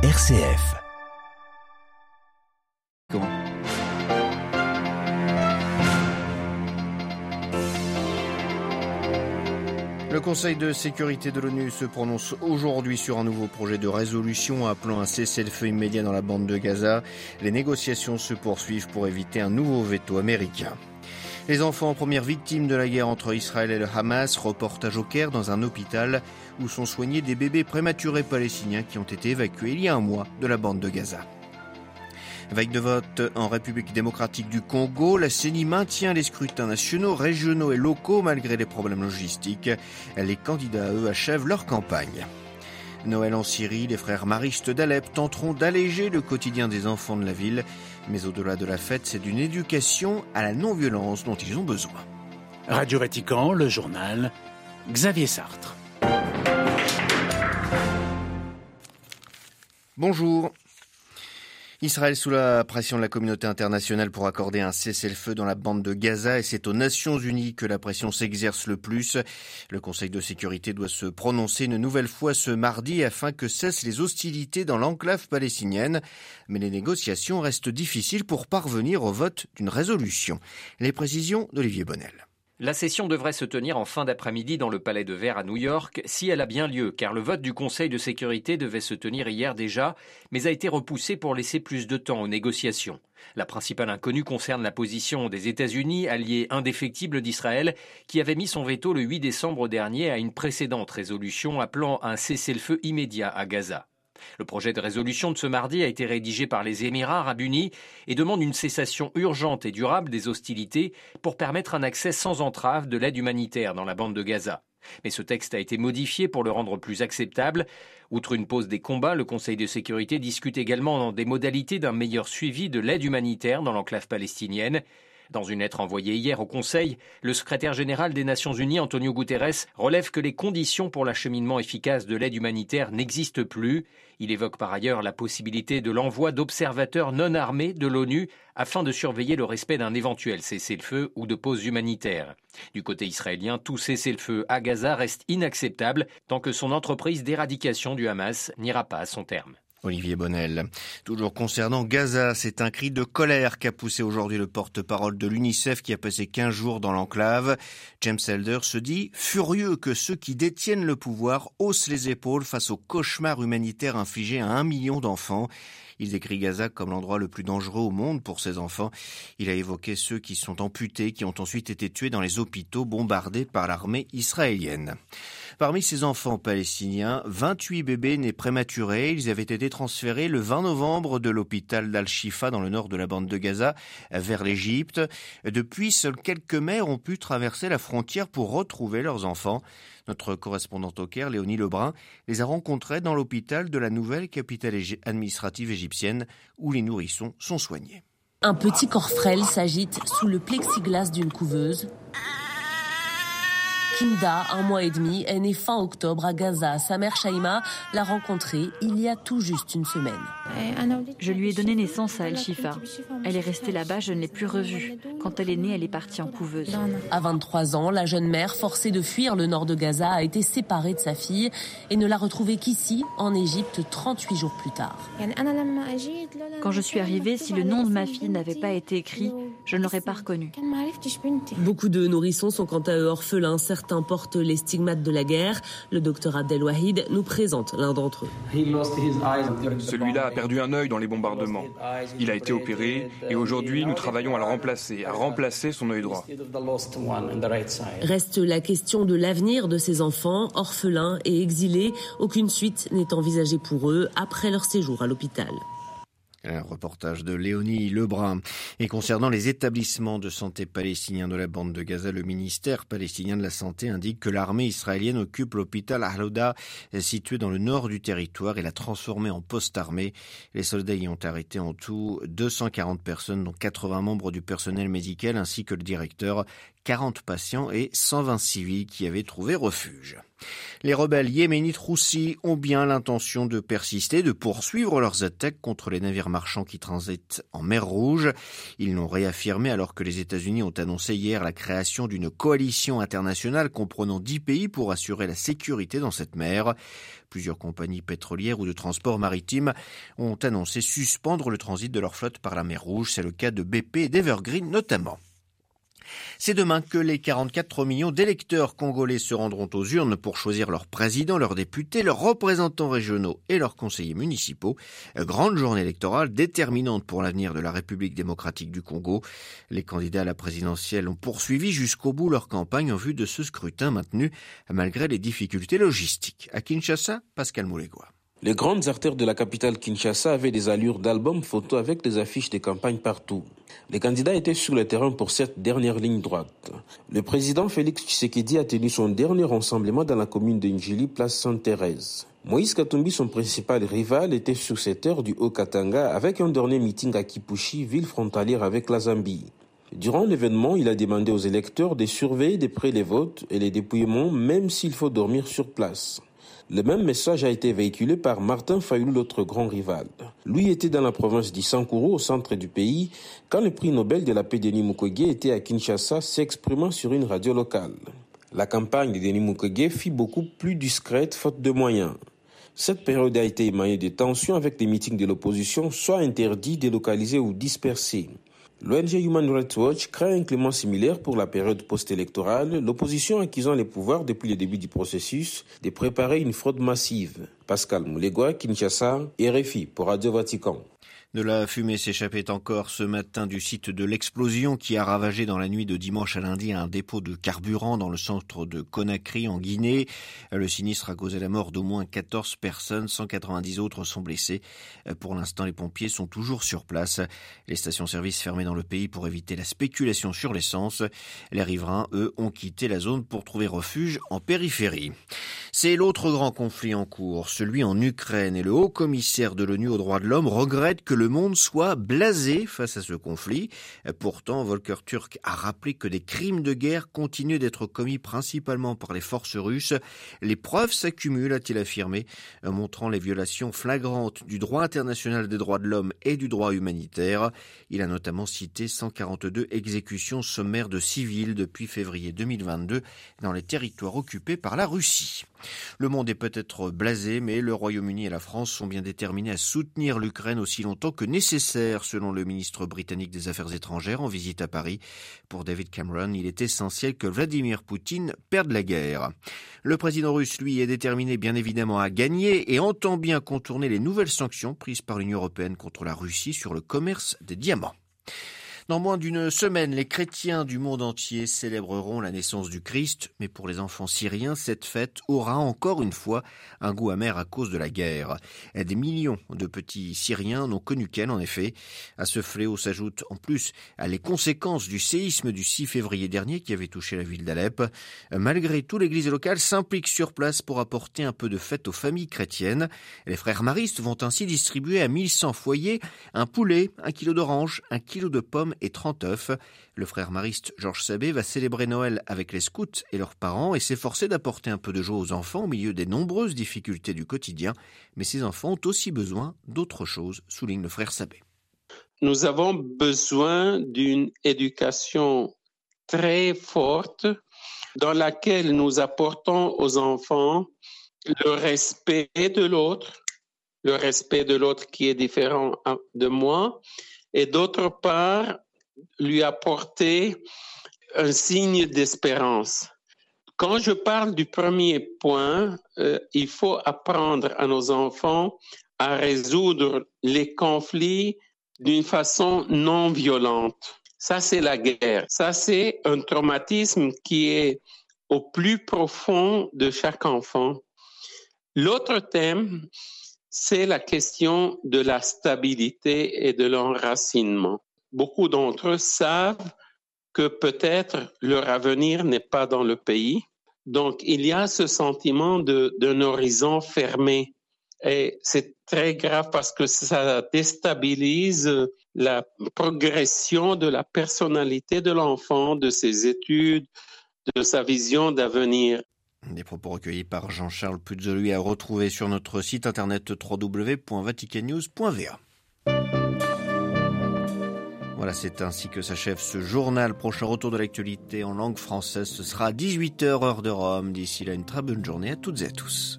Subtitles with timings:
[0.00, 0.76] RCF.
[10.12, 14.68] Le Conseil de sécurité de l'ONU se prononce aujourd'hui sur un nouveau projet de résolution
[14.68, 17.02] appelant un cessez-le-feu immédiat dans la bande de Gaza.
[17.42, 20.76] Les négociations se poursuivent pour éviter un nouveau veto américain.
[21.48, 25.30] Les enfants premières victimes de la guerre entre Israël et le Hamas, reportage au Caire
[25.30, 26.20] dans un hôpital
[26.60, 30.00] où sont soignés des bébés prématurés palestiniens qui ont été évacués il y a un
[30.00, 31.20] mois de la bande de Gaza.
[32.50, 37.72] Veille de vote en République démocratique du Congo, la CENI maintient les scrutins nationaux, régionaux
[37.72, 39.70] et locaux malgré les problèmes logistiques.
[40.18, 42.26] Les candidats, eux, achèvent leur campagne.
[43.06, 47.32] Noël en Syrie, les frères maristes d'Alep tenteront d'alléger le quotidien des enfants de la
[47.32, 47.64] ville.
[48.10, 52.04] Mais au-delà de la fête, c'est d'une éducation à la non-violence dont ils ont besoin.
[52.68, 54.32] Radio Vatican, le journal,
[54.90, 55.76] Xavier Sartre.
[59.96, 60.52] Bonjour.
[61.80, 65.80] Israël sous la pression de la communauté internationale pour accorder un cessez-le-feu dans la bande
[65.84, 69.16] de Gaza et c'est aux Nations Unies que la pression s'exerce le plus.
[69.70, 73.84] Le Conseil de sécurité doit se prononcer une nouvelle fois ce mardi afin que cessent
[73.84, 76.00] les hostilités dans l'enclave palestinienne.
[76.48, 80.40] Mais les négociations restent difficiles pour parvenir au vote d'une résolution.
[80.80, 82.27] Les précisions d'Olivier Bonnel.
[82.60, 85.56] La session devrait se tenir en fin d'après-midi dans le Palais de Verre à New
[85.56, 88.94] York, si elle a bien lieu, car le vote du Conseil de sécurité devait se
[88.94, 89.94] tenir hier déjà,
[90.32, 92.98] mais a été repoussé pour laisser plus de temps aux négociations.
[93.36, 97.76] La principale inconnue concerne la position des États-Unis, alliés indéfectibles d'Israël,
[98.08, 102.16] qui avait mis son veto le 8 décembre dernier à une précédente résolution appelant un
[102.16, 103.86] cessez-le-feu immédiat à Gaza.
[104.38, 107.70] Le projet de résolution de ce mardi a été rédigé par les Émirats arabes unis
[108.06, 112.88] et demande une cessation urgente et durable des hostilités pour permettre un accès sans entrave
[112.88, 114.62] de l'aide humanitaire dans la bande de Gaza.
[115.04, 117.66] Mais ce texte a été modifié pour le rendre plus acceptable.
[118.10, 122.28] Outre une pause des combats, le Conseil de sécurité discute également des modalités d'un meilleur
[122.28, 124.82] suivi de l'aide humanitaire dans l'enclave palestinienne.
[125.30, 129.66] Dans une lettre envoyée hier au Conseil, le secrétaire général des Nations Unies, Antonio Guterres,
[129.76, 133.84] relève que les conditions pour l'acheminement efficace de l'aide humanitaire n'existent plus.
[134.20, 138.90] Il évoque par ailleurs la possibilité de l'envoi d'observateurs non armés de l'ONU afin de
[138.90, 142.34] surveiller le respect d'un éventuel cessez-le-feu ou de pause humanitaire.
[142.72, 148.08] Du côté israélien, tout cessez-le-feu à Gaza reste inacceptable tant que son entreprise d'éradication du
[148.08, 149.56] Hamas n'ira pas à son terme.
[149.82, 150.68] Olivier Bonnel.
[151.04, 155.82] Toujours concernant Gaza, c'est un cri de colère qu'a poussé aujourd'hui le porte-parole de l'UNICEF
[155.82, 157.56] qui a passé 15 jours dans l'enclave.
[158.00, 162.70] James Elder se dit furieux que ceux qui détiennent le pouvoir haussent les épaules face
[162.70, 165.48] au cauchemar humanitaire infligé à un million d'enfants.
[165.98, 168.90] Il décrit Gaza comme l'endroit le plus dangereux au monde pour ses enfants.
[169.38, 172.84] Il a évoqué ceux qui sont amputés, qui ont ensuite été tués dans les hôpitaux
[172.84, 174.94] bombardés par l'armée israélienne.
[175.58, 179.10] Parmi ces enfants palestiniens, 28 bébés nés prématurés.
[179.10, 183.06] Ils avaient été transférés le 20 novembre de l'hôpital d'Al-Shifa dans le nord de la
[183.06, 183.74] bande de Gaza
[184.12, 185.00] vers l'Égypte.
[185.44, 189.62] Depuis, seuls quelques mères ont pu traverser la frontière pour retrouver leurs enfants.
[190.08, 191.92] Notre correspondante au Caire, Léonie Lebrun,
[192.26, 194.74] les a rencontrés dans l'hôpital de la nouvelle capitale
[195.04, 196.26] administrative égyptienne
[196.56, 198.02] où les nourrissons sont soignés.
[198.40, 201.88] Un petit corps frêle s'agite sous le plexiglas d'une couveuse.
[203.98, 206.78] Kinda, un mois et demi, est née fin octobre à Gaza.
[206.78, 210.14] Sa mère Shaima l'a rencontrée il y a tout juste une semaine.
[211.18, 212.76] Je lui ai donné naissance à El-Shifa.
[213.24, 214.98] Elle est restée là-bas, je ne l'ai plus revue.
[215.20, 216.76] Quand elle est née, elle est partie en couveuse.
[217.10, 220.42] À 23 ans, la jeune mère, forcée de fuir le nord de Gaza, a été
[220.42, 221.50] séparée de sa fille
[221.90, 224.98] et ne l'a retrouvée qu'ici, en Égypte, 38 jours plus tard.
[226.62, 229.32] Quand je suis arrivée, si le nom de ma fille n'avait pas été écrit,
[229.64, 230.52] je ne l'aurais pas reconnu.
[231.58, 233.58] Beaucoup de nourrissons sont quant à eux orphelins.
[233.58, 235.60] Certains portent les stigmates de la guerre.
[235.90, 238.30] Le docteur Abdel Wahid nous présente l'un d'entre eux.
[239.78, 241.64] Celui-là a perdu un œil dans les bombardements.
[242.20, 246.02] Il a été opéré et aujourd'hui nous travaillons à le remplacer, à remplacer son œil
[246.02, 246.24] droit.
[248.02, 251.92] Reste la question de l'avenir de ces enfants, orphelins et exilés.
[252.20, 255.50] Aucune suite n'est envisagée pour eux après leur séjour à l'hôpital.
[256.44, 258.40] Un reportage de Léonie Lebrun.
[258.78, 263.36] Et concernant les établissements de santé palestiniens de la bande de Gaza, le ministère palestinien
[263.36, 266.54] de la Santé indique que l'armée israélienne occupe l'hôpital Ahlouda,
[267.00, 270.12] situé dans le nord du territoire, et l'a transformé en poste armé.
[270.54, 275.36] Les soldats y ont arrêté en tout 240 personnes, dont 80 membres du personnel médical
[275.36, 276.44] ainsi que le directeur.
[276.88, 280.16] 40 patients et 120 civils qui avaient trouvé refuge.
[280.82, 286.00] Les rebelles yéménites roussis ont bien l'intention de persister, de poursuivre leurs attaques contre les
[286.00, 288.32] navires marchands qui transitent en mer Rouge.
[288.78, 293.68] Ils l'ont réaffirmé alors que les États-Unis ont annoncé hier la création d'une coalition internationale
[293.68, 296.72] comprenant dix pays pour assurer la sécurité dans cette mer.
[297.28, 299.74] Plusieurs compagnies pétrolières ou de transport maritime
[300.16, 303.12] ont annoncé suspendre le transit de leur flotte par la mer Rouge.
[303.12, 305.18] C'est le cas de BP et d'Evergreen notamment.
[306.38, 310.86] C'est demain que les 44 millions d'électeurs congolais se rendront aux urnes pour choisir leur
[310.86, 314.76] président, leurs députés, leurs représentants régionaux et leurs conseillers municipaux.
[315.16, 319.22] Grande journée électorale déterminante pour l'avenir de la République démocratique du Congo.
[319.70, 323.42] Les candidats à la présidentielle ont poursuivi jusqu'au bout leur campagne en vue de ce
[323.42, 324.30] scrutin maintenu
[324.70, 326.48] malgré les difficultés logistiques.
[326.52, 328.08] À Kinshasa, Pascal Moulégois.
[328.40, 332.50] Les grandes artères de la capitale Kinshasa avaient des allures d'albums photos avec des affiches
[332.50, 333.42] de campagne partout.
[333.90, 336.70] Les candidats étaient sur le terrain pour cette dernière ligne droite.
[337.10, 341.34] Le président Félix Tshisekedi a tenu son dernier rassemblement dans la commune de Njili, place
[341.34, 342.28] Sainte-Thérèse.
[342.44, 347.16] Moïse Katumbi, son principal rival, était sur cette heure du Haut-Katanga avec un dernier meeting
[347.16, 349.46] à Kipushi, ville frontalière avec la Zambie.
[349.92, 353.72] Durant l'événement, il a demandé aux électeurs de surveiller de près les votes et les
[353.72, 356.20] dépouillements, même s'il faut dormir sur place.
[356.70, 360.06] Le même message a été véhiculé par Martin Fayoulou, l'autre grand rival.
[360.44, 363.10] Lui était dans la province d'Issankuru, au centre du pays,
[363.48, 367.24] quand le prix Nobel de la paix Denis Mukwege était à Kinshasa, s'exprimant sur une
[367.24, 367.94] radio locale.
[368.52, 372.12] La campagne de Denis Mukwege fit beaucoup plus discrète faute de moyens.
[372.74, 377.38] Cette période a été émaillée de tensions avec des meetings de l'opposition, soit interdits, délocalisés
[377.38, 378.28] ou dispersés.
[378.80, 383.84] L'ONG Human Rights Watch crée un climat similaire pour la période post-électorale, l'opposition acquisant les
[383.84, 387.48] pouvoirs depuis le début du processus de préparer une fraude massive.
[387.66, 390.84] Pascal Moulegua, Kinshasa, RFI pour Radio Vatican.
[391.34, 395.58] De la fumée s'échappait encore ce matin du site de l'explosion qui a ravagé dans
[395.58, 399.46] la nuit de dimanche à lundi un dépôt de carburant dans le centre de Conakry
[399.46, 400.06] en Guinée.
[400.50, 404.62] Le sinistre a causé la mort d'au moins 14 personnes, 190 autres sont blessés.
[405.20, 407.20] Pour l'instant, les pompiers sont toujours sur place.
[407.66, 411.02] Les stations-service fermées dans le pays pour éviter la spéculation sur l'essence.
[411.52, 415.12] Les riverains, eux, ont quitté la zone pour trouver refuge en périphérie.
[415.72, 419.88] C'est l'autre grand conflit en cours, celui en Ukraine, et le haut commissaire de l'ONU
[419.88, 423.70] aux droits de l'homme regrette que le monde soit blasé face à ce conflit.
[424.20, 429.12] Pourtant, Volker Turk a rappelé que des crimes de guerre continuent d'être commis principalement par
[429.12, 429.94] les forces russes.
[430.42, 432.24] Les preuves s'accumulent, a-t-il affirmé,
[432.62, 437.50] montrant les violations flagrantes du droit international des droits de l'homme et du droit humanitaire.
[437.90, 443.02] Il a notamment cité 142 exécutions sommaires de civils depuis février 2022
[443.42, 445.44] dans les territoires occupés par la Russie.
[445.98, 449.56] Le monde est peut-être blasé, mais le Royaume-Uni et la France sont bien déterminés à
[449.56, 454.60] soutenir l'Ukraine aussi longtemps que nécessaire, selon le ministre britannique des Affaires étrangères en visite
[454.60, 455.00] à Paris.
[455.48, 459.30] Pour David Cameron, il est essentiel que Vladimir Poutine perde la guerre.
[459.82, 463.98] Le président russe, lui, est déterminé bien évidemment à gagner et entend bien contourner les
[463.98, 467.94] nouvelles sanctions prises par l'Union européenne contre la Russie sur le commerce des diamants.
[468.88, 473.46] Dans moins d'une semaine, les chrétiens du monde entier célébreront la naissance du Christ, mais
[473.46, 476.42] pour les enfants syriens, cette fête aura encore une fois
[476.80, 478.38] un goût amer à cause de la guerre.
[478.74, 481.74] Des millions de petits Syriens n'ont connu qu'elle, en effet.
[482.16, 486.72] À ce fléau s'ajoutent en plus les conséquences du séisme du 6 février dernier qui
[486.72, 487.82] avait touché la ville d'Alep.
[488.32, 492.26] Malgré tout, l'église locale s'implique sur place pour apporter un peu de fête aux familles
[492.26, 492.88] chrétiennes.
[493.26, 496.00] Les frères maristes vont ainsi distribuer à 1100 foyers
[496.32, 499.50] un poulet, un kilo d'orange, un kilo de pommes et 30 œufs.
[499.94, 503.80] Le frère mariste Georges Sabé va célébrer Noël avec les scouts et leurs parents et
[503.80, 507.72] s'efforcer d'apporter un peu de joie aux enfants au milieu des nombreuses difficultés du quotidien.
[508.16, 511.42] Mais ces enfants ont aussi besoin d'autre chose, souligne le frère Sabé.
[512.20, 515.54] Nous avons besoin d'une éducation
[516.06, 517.26] très forte
[517.96, 520.66] dans laquelle nous apportons aux enfants
[521.26, 523.22] le respect de l'autre,
[523.84, 525.72] le respect de l'autre qui est différent
[526.14, 526.80] de moi,
[527.34, 528.58] et d'autre part,
[529.18, 530.36] lui apporter
[531.14, 532.88] un signe d'espérance.
[533.56, 538.56] Quand je parle du premier point, euh, il faut apprendre à nos enfants
[538.98, 541.36] à résoudre les conflits
[541.80, 543.96] d'une façon non violente.
[544.18, 545.24] Ça, c'est la guerre.
[545.28, 547.80] Ça, c'est un traumatisme qui est
[548.28, 550.76] au plus profond de chaque enfant.
[551.74, 552.86] L'autre thème,
[553.48, 557.80] c'est la question de la stabilité et de l'enracinement
[558.12, 559.72] beaucoup d'entre eux savent
[560.32, 563.42] que peut-être leur avenir n'est pas dans le pays.
[563.86, 567.54] Donc, il y a ce sentiment d'un horizon fermé
[568.04, 571.70] Et c'est très grave parce que ça déstabilise
[572.14, 576.86] la progression de la personnalité de l'enfant, de ses études,
[577.56, 579.02] de sa vision d'avenir.
[579.50, 585.40] Des propos recueillis par Jean-Charles Puzzelui à retrouver sur notre site internet www.vaticannews.va.
[588.18, 590.12] Voilà, c'est ainsi que s'achève ce journal.
[590.12, 594.12] Prochain retour de l'actualité en langue française, ce sera à 18h heure de Rome.
[594.12, 596.18] D'ici là, une très bonne journée à toutes et à tous.